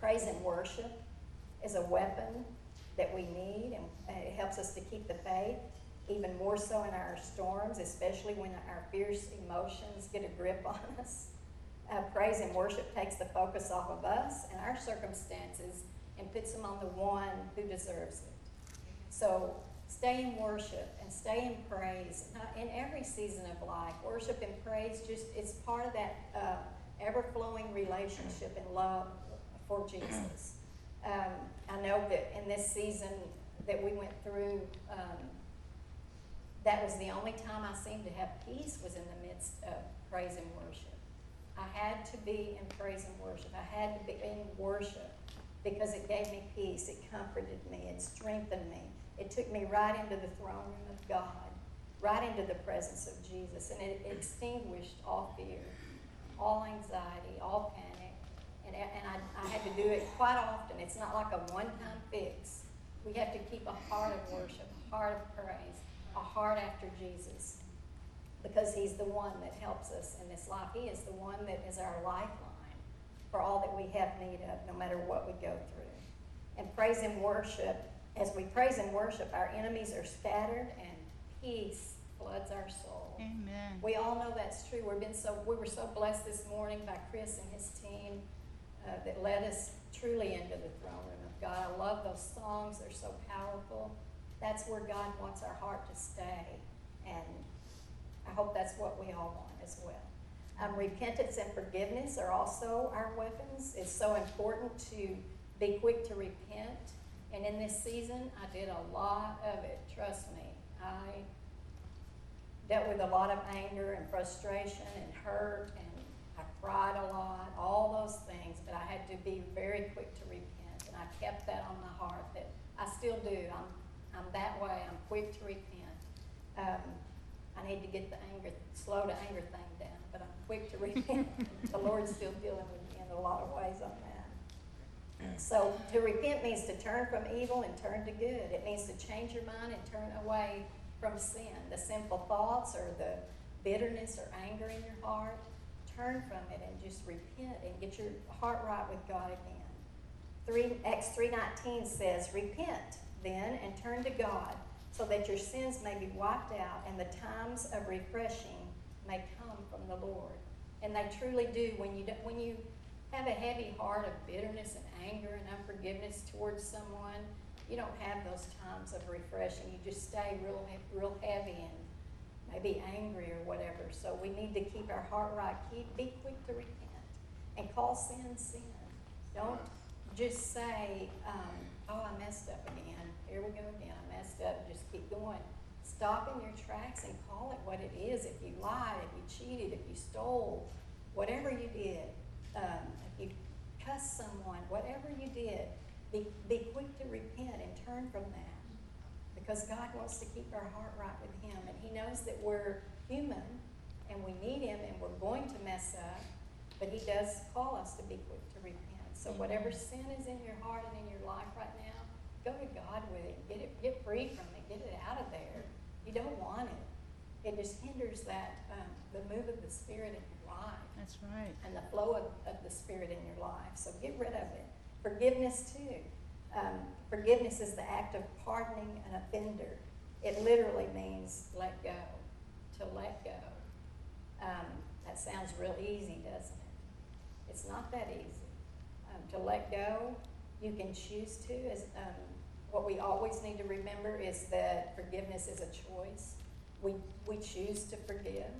[0.00, 0.90] Praise and worship
[1.64, 2.44] is a weapon
[2.96, 3.76] that we need,
[4.08, 5.56] and it helps us to keep the faith.
[6.08, 10.78] even more so in our storms, especially when our fierce emotions get a grip on
[11.00, 11.26] us.
[11.90, 15.82] Uh, praise and worship takes the focus off of us and our circumstances
[16.18, 18.72] and puts them on the one who deserves it.
[19.10, 19.56] So
[19.88, 22.24] stay in worship and stay in praise
[22.56, 23.94] in every season of life.
[24.04, 26.56] Worship and praise just it's part of that uh,
[27.00, 29.06] ever flowing relationship and love
[29.68, 30.54] for Jesus.
[31.04, 31.32] Um,
[31.68, 33.10] I know that in this season
[33.66, 35.18] that we went through, um,
[36.64, 39.74] that was the only time I seemed to have peace was in the midst of
[40.10, 40.96] praise and worship.
[41.56, 43.50] I had to be in praise and worship.
[43.54, 45.12] I had to be in worship
[45.64, 46.88] because it gave me peace.
[46.88, 47.88] It comforted me.
[47.88, 48.82] It strengthened me.
[49.18, 51.50] It took me right into the throne room of God,
[52.00, 55.62] right into the presence of Jesus, and it extinguished all fear,
[56.38, 58.12] all anxiety, all panic.
[58.66, 60.78] And, and I, I had to do it quite often.
[60.80, 62.62] It's not like a one time fix.
[63.04, 65.78] We have to keep a heart of worship, a heart of praise,
[66.16, 67.58] a heart after Jesus
[68.46, 70.68] because He's the one that helps us in this life.
[70.74, 72.30] He is the one that is our lifeline
[73.30, 76.58] for all that we have need of, no matter what we go through.
[76.58, 80.96] And praise and worship, as we praise and worship, our enemies are scattered and
[81.42, 83.16] peace floods our soul.
[83.20, 83.78] Amen.
[83.82, 84.82] We all know that's true.
[84.88, 88.20] We've been so we were so blessed this morning by Chris and his team
[88.86, 91.66] uh, that led us truly into the throne room of God.
[91.70, 93.94] I love those songs; they're so powerful.
[94.40, 96.58] That's where God wants our heart to stay,
[97.06, 97.24] and
[98.26, 99.94] I hope that's what we all want as well.
[100.60, 103.74] Um, repentance and forgiveness are also our weapons.
[103.76, 105.16] It's so important to
[105.60, 106.92] be quick to repent.
[107.36, 109.78] And in this season, I did a lot of it.
[109.94, 110.48] Trust me,
[110.82, 111.20] I
[112.66, 116.04] dealt with a lot of anger and frustration and hurt, and
[116.38, 120.24] I cried a lot, all those things, but I had to be very quick to
[120.30, 120.88] repent.
[120.88, 123.36] And I kept that on my heart that I still do.
[123.52, 124.72] I'm, I'm that way.
[124.88, 125.96] I'm quick to repent.
[126.56, 126.80] Um,
[127.58, 130.78] I need to get the anger, slow to anger thing down, but I'm quick to
[130.82, 131.28] repent.
[131.70, 134.15] the Lord's still dealing with me in a lot of ways on that.
[135.22, 135.40] Mm.
[135.40, 138.50] So to repent means to turn from evil and turn to good.
[138.52, 140.64] It means to change your mind and turn away
[141.00, 143.14] from sin, the sinful thoughts or the
[143.64, 145.38] bitterness or anger in your heart.
[145.96, 148.08] Turn from it and just repent and get your
[148.40, 149.56] heart right with God again.
[150.46, 154.54] 3, Acts 3.19 says, Repent then and turn to God
[154.92, 158.68] so that your sins may be wiped out and the times of refreshing
[159.06, 160.32] may come from the Lord.
[160.82, 161.72] And they truly do.
[161.76, 162.56] When you, when you
[163.10, 167.22] have a heavy heart of bitterness and anger and unforgiveness towards someone,
[167.70, 169.64] you don't have those times of refreshing.
[169.72, 173.88] You just stay real, real heavy and maybe angry or whatever.
[173.90, 175.56] So we need to keep our heart right.
[175.72, 176.76] Keep, be quick to repent
[177.56, 178.60] and call sin sin.
[179.34, 179.60] Don't
[180.16, 181.56] just say, um,
[181.88, 183.06] "Oh, I messed up again.
[183.28, 183.92] Here we go again.
[183.92, 185.38] I messed up." Just keep going.
[185.82, 188.24] Stop in your tracks and call it what it is.
[188.24, 190.70] If you lied, if you cheated, if you stole,
[191.14, 192.08] whatever you did,
[192.56, 192.86] um,
[193.18, 193.36] if you
[193.84, 195.68] cussed someone, whatever you did,
[196.12, 198.56] be, be quick to repent and turn from that.
[199.34, 201.58] Because God wants to keep our heart right with Him.
[201.68, 203.42] And He knows that we're human
[204.10, 206.20] and we need Him and we're going to mess up.
[206.80, 208.86] But He does call us to be quick to repent.
[209.14, 211.98] So whatever sin is in your heart and in your life right now,
[212.44, 213.36] go to God with it.
[213.48, 214.62] Get it get free from it.
[214.68, 215.66] Get it out of there.
[216.06, 217.48] You don't want it.
[217.48, 221.50] It just hinders that um, the move of the Spirit in your life That's right.
[221.66, 223.76] and the flow of, of the Spirit in your life.
[223.76, 224.66] So get rid of it.
[225.02, 225.96] Forgiveness, too.
[226.58, 229.78] Um, forgiveness is the act of pardoning an offender.
[230.22, 231.90] It literally means let go,
[232.78, 233.30] to let go.
[234.42, 234.66] Um,
[235.06, 237.50] that sounds real easy, doesn't it?
[237.50, 238.50] It's not that easy.
[239.10, 240.16] Um, to let go,
[240.62, 241.54] you can choose to.
[241.70, 242.14] As, um,
[242.70, 246.34] what we always need to remember is that forgiveness is a choice.
[246.82, 246.94] We,
[247.26, 248.50] we choose to forgive.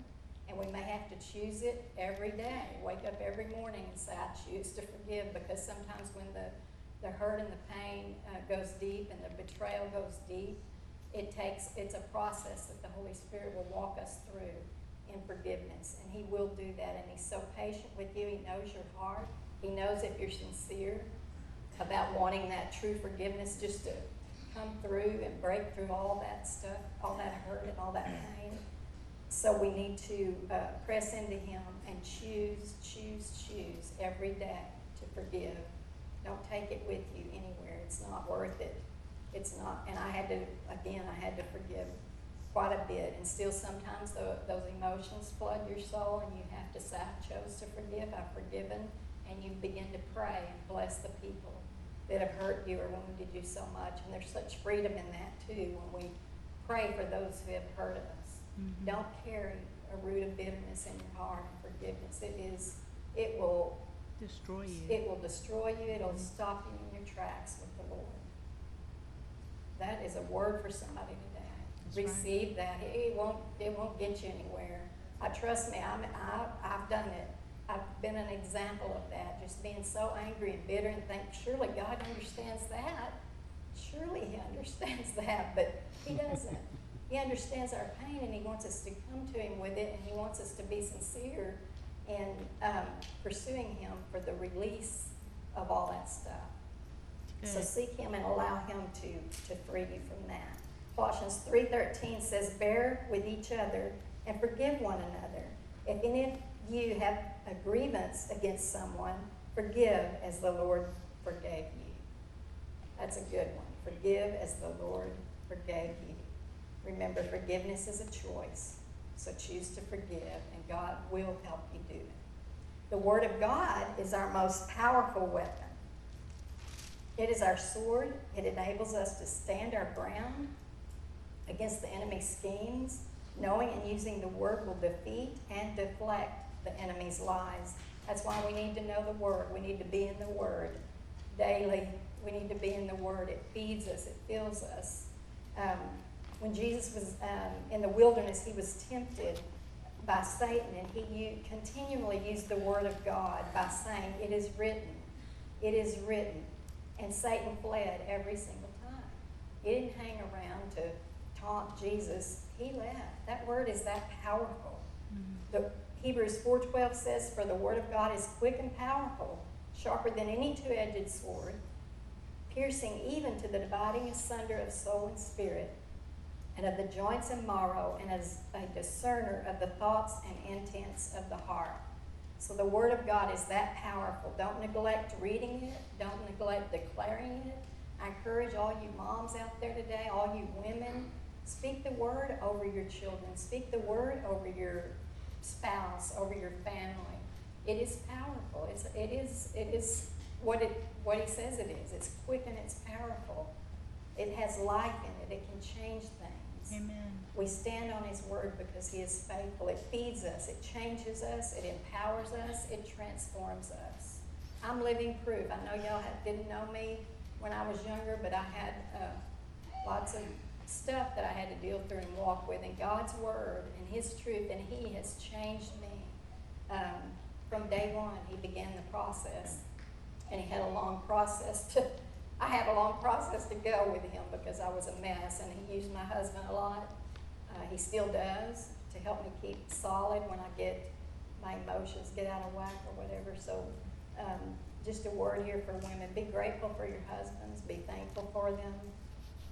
[0.49, 2.79] And we may have to choose it every day.
[2.83, 6.51] Wake up every morning and say, I choose to forgive because sometimes when the,
[7.07, 10.59] the hurt and the pain uh, goes deep and the betrayal goes deep,
[11.13, 15.97] it takes, it's a process that the Holy Spirit will walk us through in forgiveness.
[16.03, 17.03] And He will do that.
[17.03, 18.27] And He's so patient with you.
[18.27, 19.27] He knows your heart.
[19.63, 21.01] He knows if you're sincere
[21.81, 23.91] about wanting that true forgiveness just to
[24.55, 28.53] come through and break through all that stuff, all that hurt and all that pain.
[29.37, 34.63] So we need to uh, press into Him and choose, choose, choose every day
[34.99, 35.59] to forgive.
[36.25, 37.79] Don't take it with you anywhere.
[37.85, 38.83] It's not worth it.
[39.35, 39.87] It's not.
[39.91, 40.39] And I had to,
[40.73, 41.87] again, I had to forgive
[42.55, 43.13] quite a bit.
[43.19, 47.21] And still, sometimes the, those emotions flood your soul, and you have to say, I
[47.21, 48.09] chose to forgive.
[48.17, 48.89] I've forgiven.
[49.31, 51.61] And you begin to pray and bless the people
[52.09, 54.01] that have hurt you or wounded you so much.
[54.03, 56.11] And there's such freedom in that, too, when we
[56.67, 58.26] pray for those who have hurt us.
[58.59, 58.87] Mhm.
[58.87, 59.55] Don't carry
[59.93, 62.21] a root of bitterness in your heart and forgiveness.
[62.23, 62.77] It is,
[63.17, 63.79] it will,
[64.21, 64.81] Destroy you.
[64.89, 65.93] it will destroy you.
[65.93, 68.07] It'll stop you in your tracks with the Lord.
[69.79, 71.45] That is a word for somebody today.
[71.85, 72.07] That's right.
[72.07, 72.81] Receive that.
[72.83, 74.81] It won't, it won't get you anywhere.
[75.21, 77.29] I trust me, I'm, I, I've done it.
[77.69, 81.69] I've been an example of that, just being so angry and bitter and think, surely
[81.69, 83.13] God understands that.
[83.77, 86.57] Surely He understands that, but He doesn't.
[87.09, 90.09] He understands our pain and He wants us to come to Him with it and
[90.09, 91.59] He wants us to be sincere
[92.09, 92.29] in
[92.63, 92.87] um,
[93.23, 95.09] pursuing Him for the release
[95.55, 96.33] of all that stuff.
[97.45, 99.09] So seek him and allow him to,
[99.49, 100.59] to free you from that.
[100.97, 103.93] Colossians three thirteen says, Bear with each other
[104.27, 105.45] and forgive one another.
[105.87, 106.31] If any of
[106.69, 109.15] you have a grievance against someone,
[109.55, 110.87] forgive as the Lord
[111.23, 111.93] forgave you.
[112.99, 113.67] That's a good one.
[113.85, 115.13] Forgive as the Lord
[115.49, 116.16] forgave you.
[116.87, 118.77] Remember, forgiveness is a choice.
[119.17, 120.23] So choose to forgive,
[120.53, 122.11] and God will help you do it.
[122.91, 125.67] The Word of God is our most powerful weapon.
[127.19, 128.15] It is our sword.
[128.37, 130.49] It enables us to stand our ground
[131.49, 133.01] against the enemy's schemes.
[133.41, 137.75] Knowing and using the word will defeat and deflect the enemy's lies.
[138.07, 139.47] That's why we need to know the word.
[139.53, 140.71] We need to be in the word
[141.37, 141.89] daily.
[142.25, 143.29] We need to be in the word.
[143.29, 145.05] It feeds us, it fills us.
[145.59, 145.79] Um,
[146.41, 149.41] when Jesus was um, in the wilderness, he was tempted
[150.07, 154.89] by Satan, and he continually used the word of God by saying, It is written,
[155.63, 156.45] it is written.
[156.99, 159.03] And Satan fled every single time.
[159.63, 160.83] He didn't hang around to
[161.39, 162.43] taunt Jesus.
[162.57, 163.27] He left.
[163.27, 164.81] That word is that powerful.
[165.13, 165.53] Mhm.
[165.53, 165.71] The
[166.03, 169.39] Hebrews 4:12 says, "For the word of God is quick and powerful,
[169.75, 171.55] sharper than any two-edged sword,
[172.51, 175.71] piercing even to the dividing asunder of soul and spirit,
[176.57, 181.15] and of the joints and marrow, and as a discerner of the thoughts and intents
[181.17, 181.77] of the heart."
[182.39, 184.33] So the Word of God is that powerful.
[184.37, 185.81] Don't neglect reading it.
[185.99, 187.59] Don't neglect declaring it.
[188.01, 191.11] I encourage all you moms out there today, all you women,
[191.45, 193.37] speak the Word over your children.
[193.37, 194.85] Speak the Word over your
[195.41, 197.19] spouse, over your family.
[197.67, 198.69] It is powerful.
[198.71, 200.11] It's, it is, it is
[200.43, 201.93] what, it, what He says it is.
[201.93, 203.55] It's quick and it's powerful.
[204.19, 205.35] It has life in it.
[205.35, 206.36] It can change things.
[206.73, 207.13] Amen.
[207.35, 209.69] We stand on His Word because He is faithful.
[209.69, 214.19] It feeds us, it changes us, it empowers us, it transforms us.
[214.65, 215.47] I'm living proof.
[215.51, 216.99] I know y'all didn't know me
[217.41, 220.23] when I was younger, but I had uh, lots of
[220.67, 222.63] stuff that I had to deal through and walk with.
[222.65, 225.89] And God's Word and His truth, and He has changed me.
[226.71, 227.13] Um,
[227.49, 229.59] from day one, He began the process,
[230.33, 231.85] and He had a long process to.
[232.41, 235.51] I had a long process to go with Him because I was a mess, and
[235.67, 236.93] He used my husband a lot.
[237.51, 240.93] Uh, he still does to help me keep solid when I get
[241.43, 243.35] my emotions get out of whack or whatever.
[243.39, 243.65] So,
[244.19, 248.51] um, just a word here for women: be grateful for your husbands, be thankful for
[248.51, 248.75] them,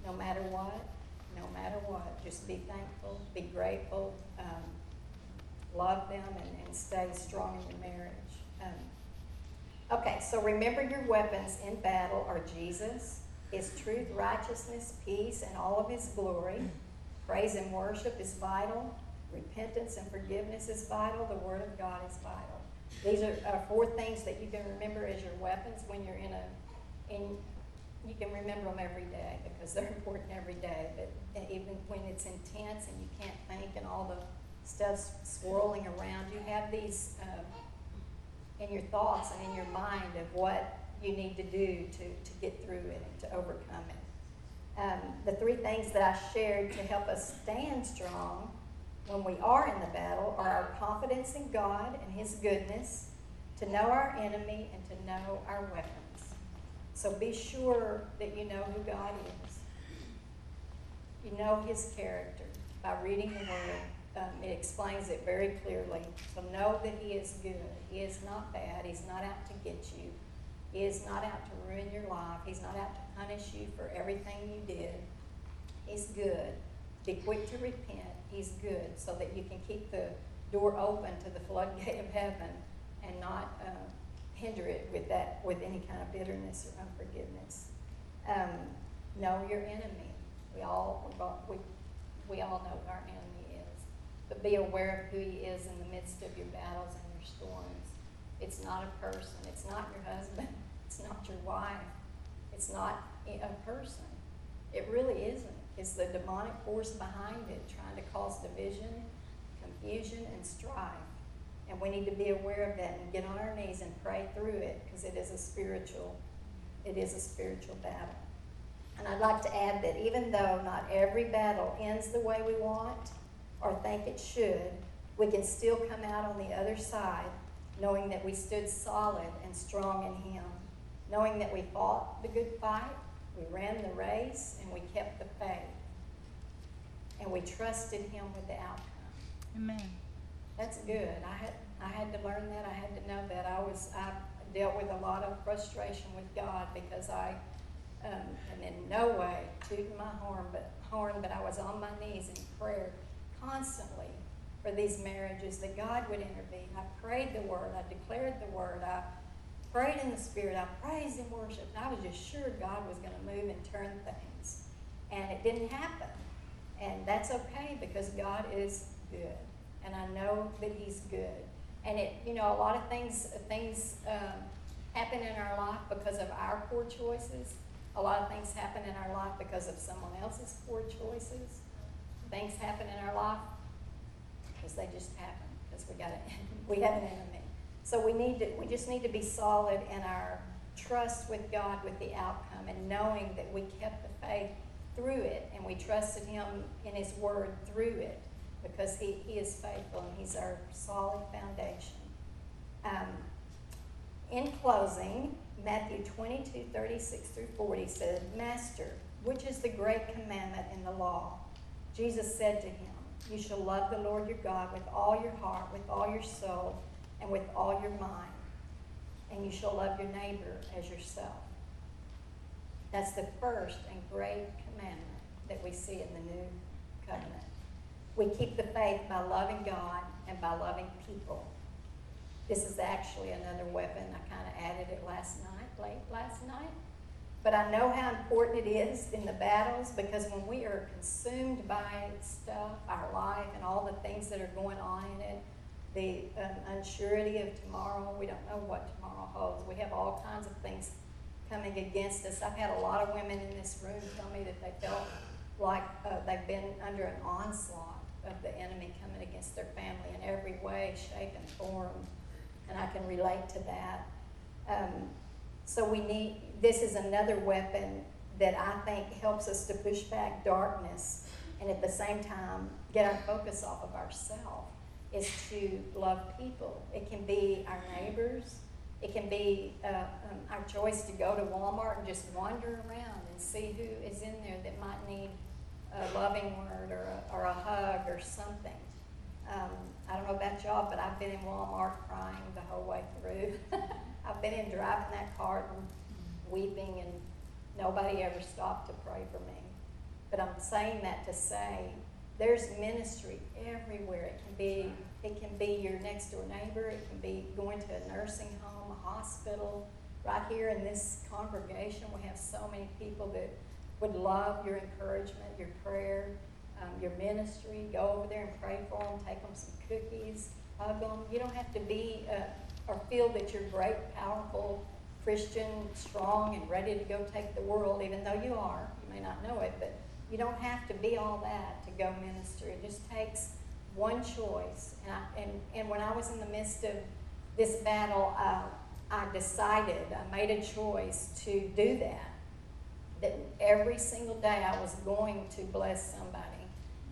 [0.05, 0.87] no matter what,
[1.37, 2.23] no matter what.
[2.25, 4.65] Just be thankful, be grateful, um,
[5.75, 8.13] love them, and, and stay strong in your marriage.
[8.63, 8.69] Um,
[9.91, 13.21] okay, so remember your weapons in battle are Jesus,
[13.51, 16.63] His truth, righteousness, peace, and all of His glory.
[17.27, 18.95] Praise and worship is vital.
[19.33, 21.27] Repentance and forgiveness is vital.
[21.27, 22.61] The Word of God is vital.
[23.05, 26.33] These are, are four things that you can remember as your weapons when you're in
[26.33, 27.37] a, in,
[28.07, 30.91] you can remember them every day because they're important every day.
[30.97, 34.25] But even when it's intense and you can't think and all the
[34.69, 37.43] stuff's swirling around, you have these uh,
[38.61, 42.37] in your thoughts and in your mind of what you need to do to, to
[42.41, 44.05] get through it and to overcome it
[44.77, 48.51] um, the three things that I shared to help us stand strong
[49.07, 53.11] when we are in the battle are our confidence in God and His goodness,
[53.61, 56.35] to know our enemy, and to know our weapons.
[56.95, 59.13] So be sure that you know who God
[59.47, 59.59] is.
[61.25, 62.45] You know His character
[62.83, 63.81] by reading the Word.
[64.17, 66.01] Um, it explains it very clearly.
[66.35, 67.55] So know that He is good.
[67.95, 68.85] He is not bad.
[68.85, 70.11] He's not out to get you.
[70.73, 72.41] He is not out to ruin your life.
[72.45, 74.97] He's not out to punish you for everything you did.
[75.87, 76.55] He's good.
[77.07, 78.11] Be quick to repent.
[78.33, 80.09] He's good so that you can keep the
[80.51, 82.51] door open to the floodgate of heaven
[83.05, 83.71] and not uh,
[84.35, 87.67] hinder it with that with any kind of bitterness or unforgiveness.
[88.29, 88.59] Um,
[89.21, 90.11] know your enemy.
[90.53, 91.15] We all
[91.49, 91.59] we,
[92.29, 93.83] we all know who our enemy is,
[94.29, 97.89] but be aware of who he is in the midst of your battles and storms.
[98.41, 99.37] It's not a person.
[99.49, 100.49] It's not your husband.
[100.87, 101.73] It's not your wife.
[102.53, 104.05] It's not a person.
[104.73, 105.51] It really isn't.
[105.77, 109.03] It's the demonic force behind it, trying to cause division,
[109.61, 110.93] confusion, and strife.
[111.69, 114.29] And we need to be aware of that and get on our knees and pray
[114.37, 116.15] through it because it is a spiritual,
[116.85, 118.15] it is a spiritual battle.
[118.99, 122.55] And I'd like to add that even though not every battle ends the way we
[122.55, 123.11] want
[123.61, 124.71] or think it should,
[125.17, 127.27] we can still come out on the other side
[127.81, 130.45] knowing that we stood solid and strong in Him,
[131.11, 132.97] knowing that we fought the good fight,
[133.37, 135.59] we ran the race, and we kept the faith.
[137.21, 138.85] And we trusted Him with the outcome.
[139.57, 139.91] Amen.
[140.59, 141.17] That's good.
[141.27, 141.53] I had
[141.83, 142.65] I had to learn that.
[142.67, 143.47] I had to know that.
[143.47, 144.11] I was I
[144.55, 147.35] dealt with a lot of frustration with God because I
[148.05, 148.21] um,
[148.53, 152.29] and in no way tooting my horn, but horn, but I was on my knees
[152.29, 152.91] in prayer
[153.41, 154.07] constantly
[154.65, 156.71] for these marriages that God would intervene.
[156.77, 157.71] I prayed the word.
[157.77, 158.83] I declared the word.
[158.83, 159.03] I
[159.73, 160.57] prayed in the spirit.
[160.57, 161.77] I praised and worshiped.
[161.77, 164.65] And I was just sure God was going to move and turn things,
[165.13, 166.09] and it didn't happen.
[166.81, 169.37] And that's okay because God is good,
[169.85, 171.45] and I know that He's good.
[171.85, 174.41] And it, you know, a lot of things things um,
[174.95, 177.55] happen in our life because of our poor choices.
[177.97, 181.61] A lot of things happen in our life because of someone else's poor choices.
[182.31, 183.39] Things happen in our life
[184.65, 186.19] because they just happen because we got a,
[186.69, 187.43] we have an enemy.
[187.85, 190.41] So we need to we just need to be solid in our
[190.77, 194.51] trust with God with the outcome and knowing that we kept the faith
[194.97, 196.45] through it and we trusted him
[196.85, 198.21] in his word through it
[198.63, 201.97] because he, he is faithful and he's our solid foundation.
[202.85, 203.09] Um,
[204.33, 210.83] in closing, Matthew 22, 36 through 40 said, Master, which is the great commandment in
[210.85, 211.39] the law?
[211.95, 212.94] Jesus said to him,
[213.31, 216.83] You shall love the Lord your God with all your heart, with all your soul,
[217.21, 218.31] and with all your mind.
[219.31, 221.43] And you shall love your neighbor as yourself.
[222.93, 225.05] That's the first and great commandment
[225.49, 226.47] that we see in the new
[227.09, 227.43] covenant.
[228.17, 231.51] We keep the faith by loving God and by loving people.
[232.49, 234.03] This is actually another weapon.
[234.15, 236.71] I kind of added it last night, late last night.
[237.45, 241.69] But I know how important it is in the battles because when we are consumed
[241.69, 245.39] by stuff, our life, and all the things that are going on in it,
[245.95, 249.63] the um, unsurety of tomorrow, we don't know what tomorrow holds.
[249.69, 250.93] We have all kinds of things
[251.51, 252.41] coming against us.
[252.41, 255.07] I've had a lot of women in this room tell me that they felt
[255.61, 260.29] like uh, they've been under an onslaught of the enemy coming against their family in
[260.29, 261.93] every way, shape, and form.
[262.71, 264.07] And I can relate to that.
[264.67, 265.11] Um,
[265.65, 268.03] so we need, this is another weapon
[268.39, 271.29] that I think helps us to push back darkness
[271.61, 274.71] and at the same time get our focus off of ourselves
[275.13, 276.85] is to love people.
[276.93, 278.57] It can be our neighbors.
[279.01, 283.21] It can be uh, um, our choice to go to Walmart and just wander around
[283.31, 285.31] and see who is in there that might need
[285.93, 288.73] a loving word or a, or a hug or something.
[289.53, 289.71] Um,
[290.09, 293.79] I don't know about y'all, but I've been in Walmart crying the whole way through.
[294.27, 295.87] I've been in driving that cart and
[296.51, 297.13] weeping, and
[297.79, 299.59] nobody ever stopped to pray for me.
[300.31, 301.91] But I'm saying that to say
[302.39, 304.25] there's ministry everywhere.
[304.25, 306.89] It can be it can be your next door neighbor.
[306.89, 309.89] It can be going to a nursing home, a hospital.
[310.25, 313.51] Right here in this congregation, we have so many people that
[314.01, 316.29] would love your encouragement, your prayer,
[316.81, 317.89] um, your ministry.
[317.93, 319.25] Go over there and pray for them.
[319.27, 320.49] Take them some cookies.
[320.79, 321.25] Hug them.
[321.31, 322.43] You don't have to be uh,
[322.87, 324.87] or feel that you're great, powerful,
[325.25, 328.89] Christian, strong, and ready to go take the world, even though you are.
[329.07, 329.95] You may not know it, but
[330.31, 332.67] you don't have to be all that to go minister.
[332.67, 333.51] It just takes
[333.95, 334.95] one choice.
[335.05, 336.95] And, I, and, and when I was in the midst of
[337.57, 338.63] this battle, uh,
[339.11, 342.31] I decided, I made a choice to do that.
[343.23, 346.45] That every single day I was going to bless somebody.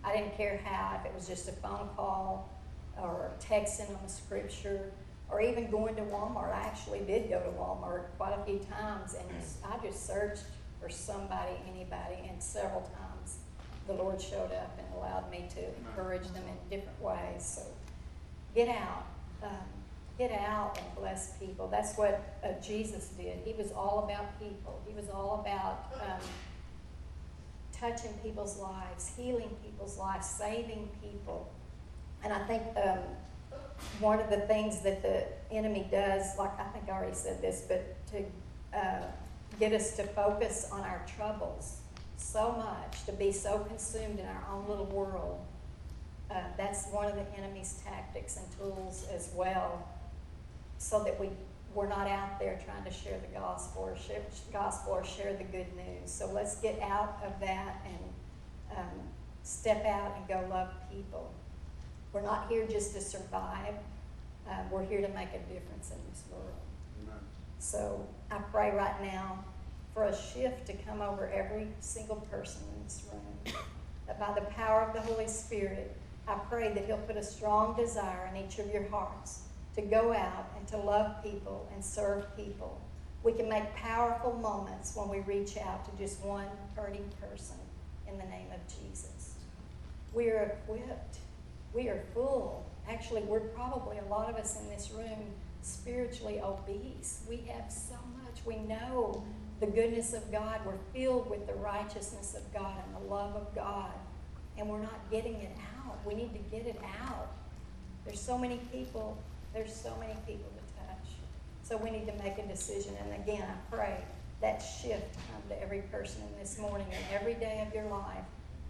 [0.03, 2.49] I didn't care how, if it was just a phone call
[3.01, 4.91] or texting them a scripture
[5.33, 6.53] or even going to Walmart.
[6.53, 9.27] I actually did go to Walmart quite a few times and
[9.65, 10.43] I just searched
[10.79, 13.37] for somebody, anybody, and several times
[13.87, 17.43] the Lord showed up and allowed me to encourage them in different ways.
[17.43, 17.63] So
[18.53, 19.05] get out.
[19.41, 19.49] Um,
[20.17, 21.67] get out and bless people.
[21.67, 23.39] That's what uh, Jesus did.
[23.43, 24.79] He was all about people.
[24.87, 26.21] He was all about um,
[27.71, 31.51] touching people's lives, healing people's lives, saving people.
[32.23, 32.99] And I think um,
[33.99, 37.65] one of the things that the enemy does, like I think I already said this,
[37.67, 39.03] but to uh,
[39.59, 41.77] get us to focus on our troubles
[42.17, 45.39] so much, to be so consumed in our own little world.
[46.31, 49.87] Uh, that's one of the enemy's tactics and tools as well,
[50.77, 51.29] so that we
[51.73, 54.21] we're not out there trying to share the gospel or share
[54.51, 56.11] gospel or share the good news.
[56.11, 58.99] So let's get out of that and um,
[59.41, 61.33] step out and go love people.
[62.13, 63.73] We're not here just to survive.
[64.47, 66.53] Uh, we're here to make a difference in this world.
[67.57, 69.43] So I pray right now
[69.93, 73.55] for a shift to come over every single person in this room.
[74.05, 75.95] That by the power of the Holy Spirit,
[76.27, 79.43] I pray that He'll put a strong desire in each of your hearts
[79.75, 82.79] to go out and to love people and serve people.
[83.23, 87.55] We can make powerful moments when we reach out to just one hurting person
[88.07, 89.35] in the name of Jesus.
[90.13, 91.19] We are equipped.
[91.73, 92.65] We are full.
[92.87, 97.21] Actually, we're probably, a lot of us in this room, spiritually obese.
[97.27, 98.45] We have so much.
[98.45, 99.23] We know
[99.59, 100.59] the goodness of God.
[100.65, 103.91] We're filled with the righteousness of God and the love of God.
[104.57, 105.55] And we're not getting it
[105.85, 105.97] out.
[106.05, 107.31] We need to get it out.
[108.05, 109.17] There's so many people,
[109.53, 111.07] there's so many people to touch.
[111.63, 112.93] So we need to make a decision.
[113.01, 113.97] And again, I pray
[114.41, 118.25] that shift come to every person in this morning and every day of your life.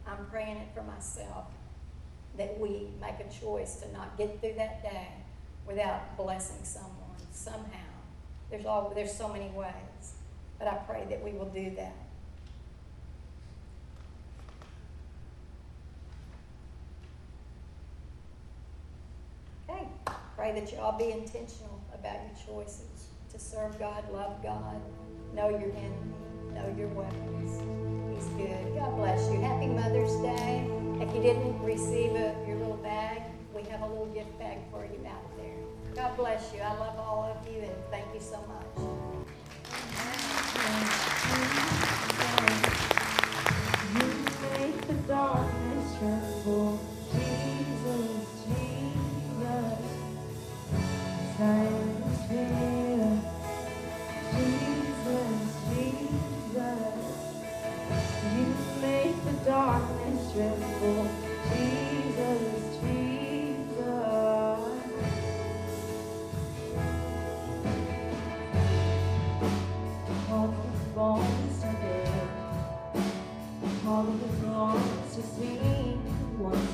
[0.08, 1.46] I'm praying it for myself
[2.38, 5.08] that we make a choice to not get through that day
[5.68, 6.94] without blessing someone
[7.32, 7.64] somehow.
[8.50, 10.14] There's all there's so many ways,
[10.60, 11.96] but I pray that we will do that.
[19.70, 19.88] Okay,
[20.36, 24.80] pray that you all be intentional about your choices to serve God, love God,
[25.34, 26.14] know your enemy,
[26.54, 27.60] know your weapons.
[28.14, 28.76] He's good.
[28.76, 29.42] God bless you.
[29.42, 30.68] Happy Mother's Day.
[31.02, 33.24] If you didn't receive a, your little bag,
[33.56, 35.56] we have a little gift bag for you out there.
[35.96, 36.60] God bless you.
[36.62, 38.64] I love all of you and thank you so much.
[43.94, 44.08] You
[44.60, 46.80] make the darkness tremble,
[47.12, 49.94] Jesus, Jesus.
[59.46, 61.08] Darkness tremble,
[61.50, 63.80] Jesus, Jesus.
[70.30, 72.28] All of the bones to bear,
[73.86, 75.98] all of the wrongs to see
[76.38, 76.74] once.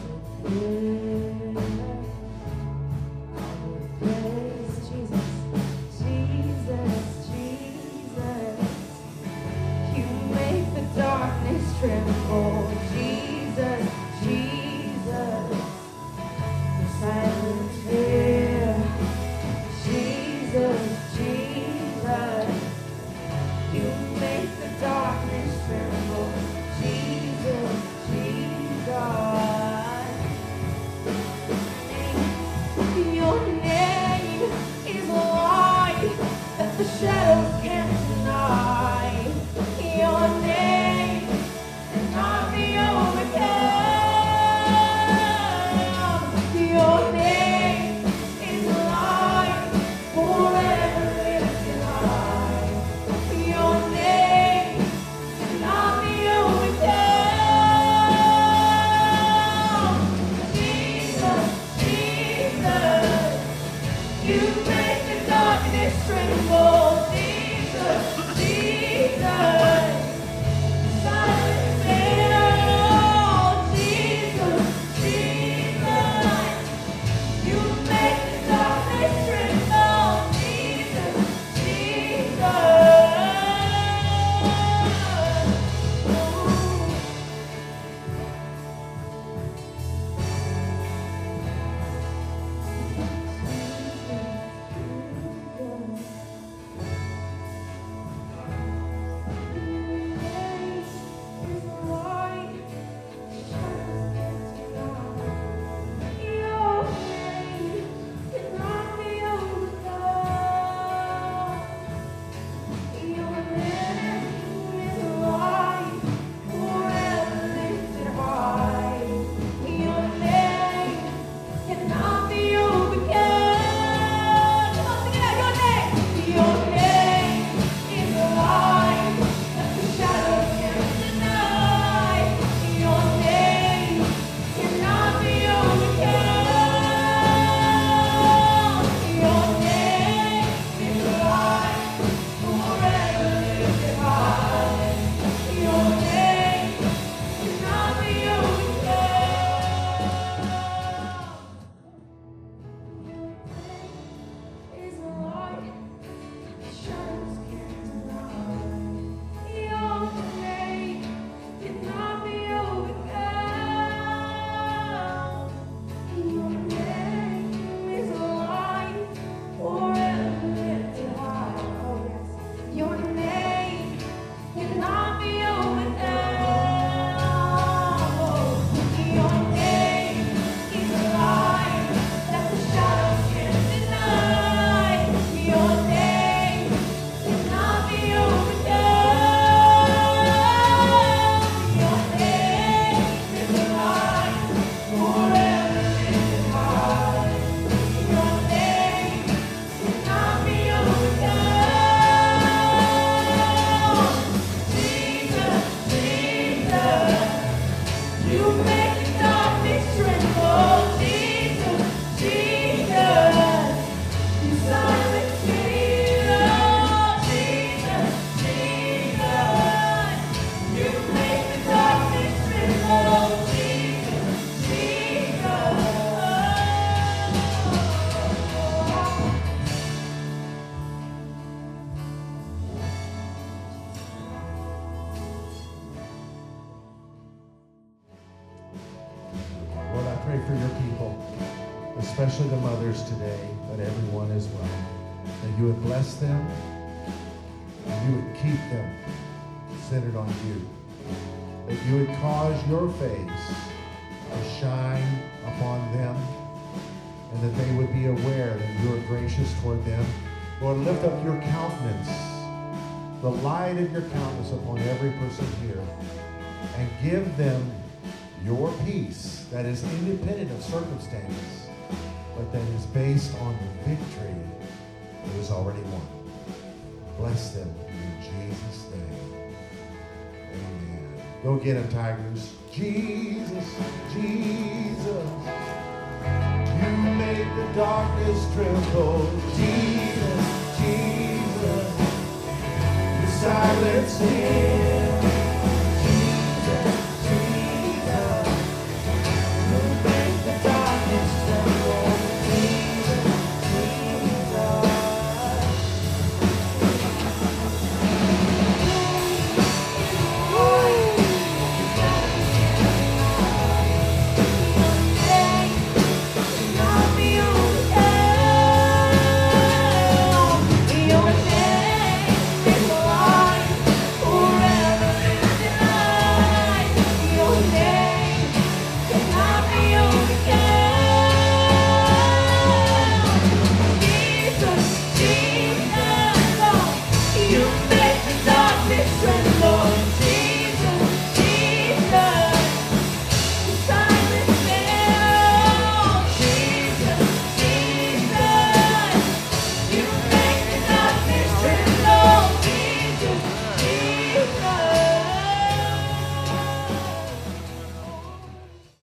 [263.30, 265.84] The light of your countenance upon every person here,
[266.77, 267.71] and give them
[268.43, 271.67] your peace that is independent of circumstances,
[272.36, 274.36] but that is based on the victory
[275.25, 276.01] that is already won.
[277.17, 279.53] Bless them in Jesus' name.
[280.53, 281.21] Amen.
[281.43, 282.53] Go get them, Tigers.
[282.71, 283.75] Jesus,
[284.11, 285.05] Jesus.
[286.82, 289.30] You made the darkness tremble.
[289.55, 290.59] Jesus,
[293.40, 294.99] Silenced him.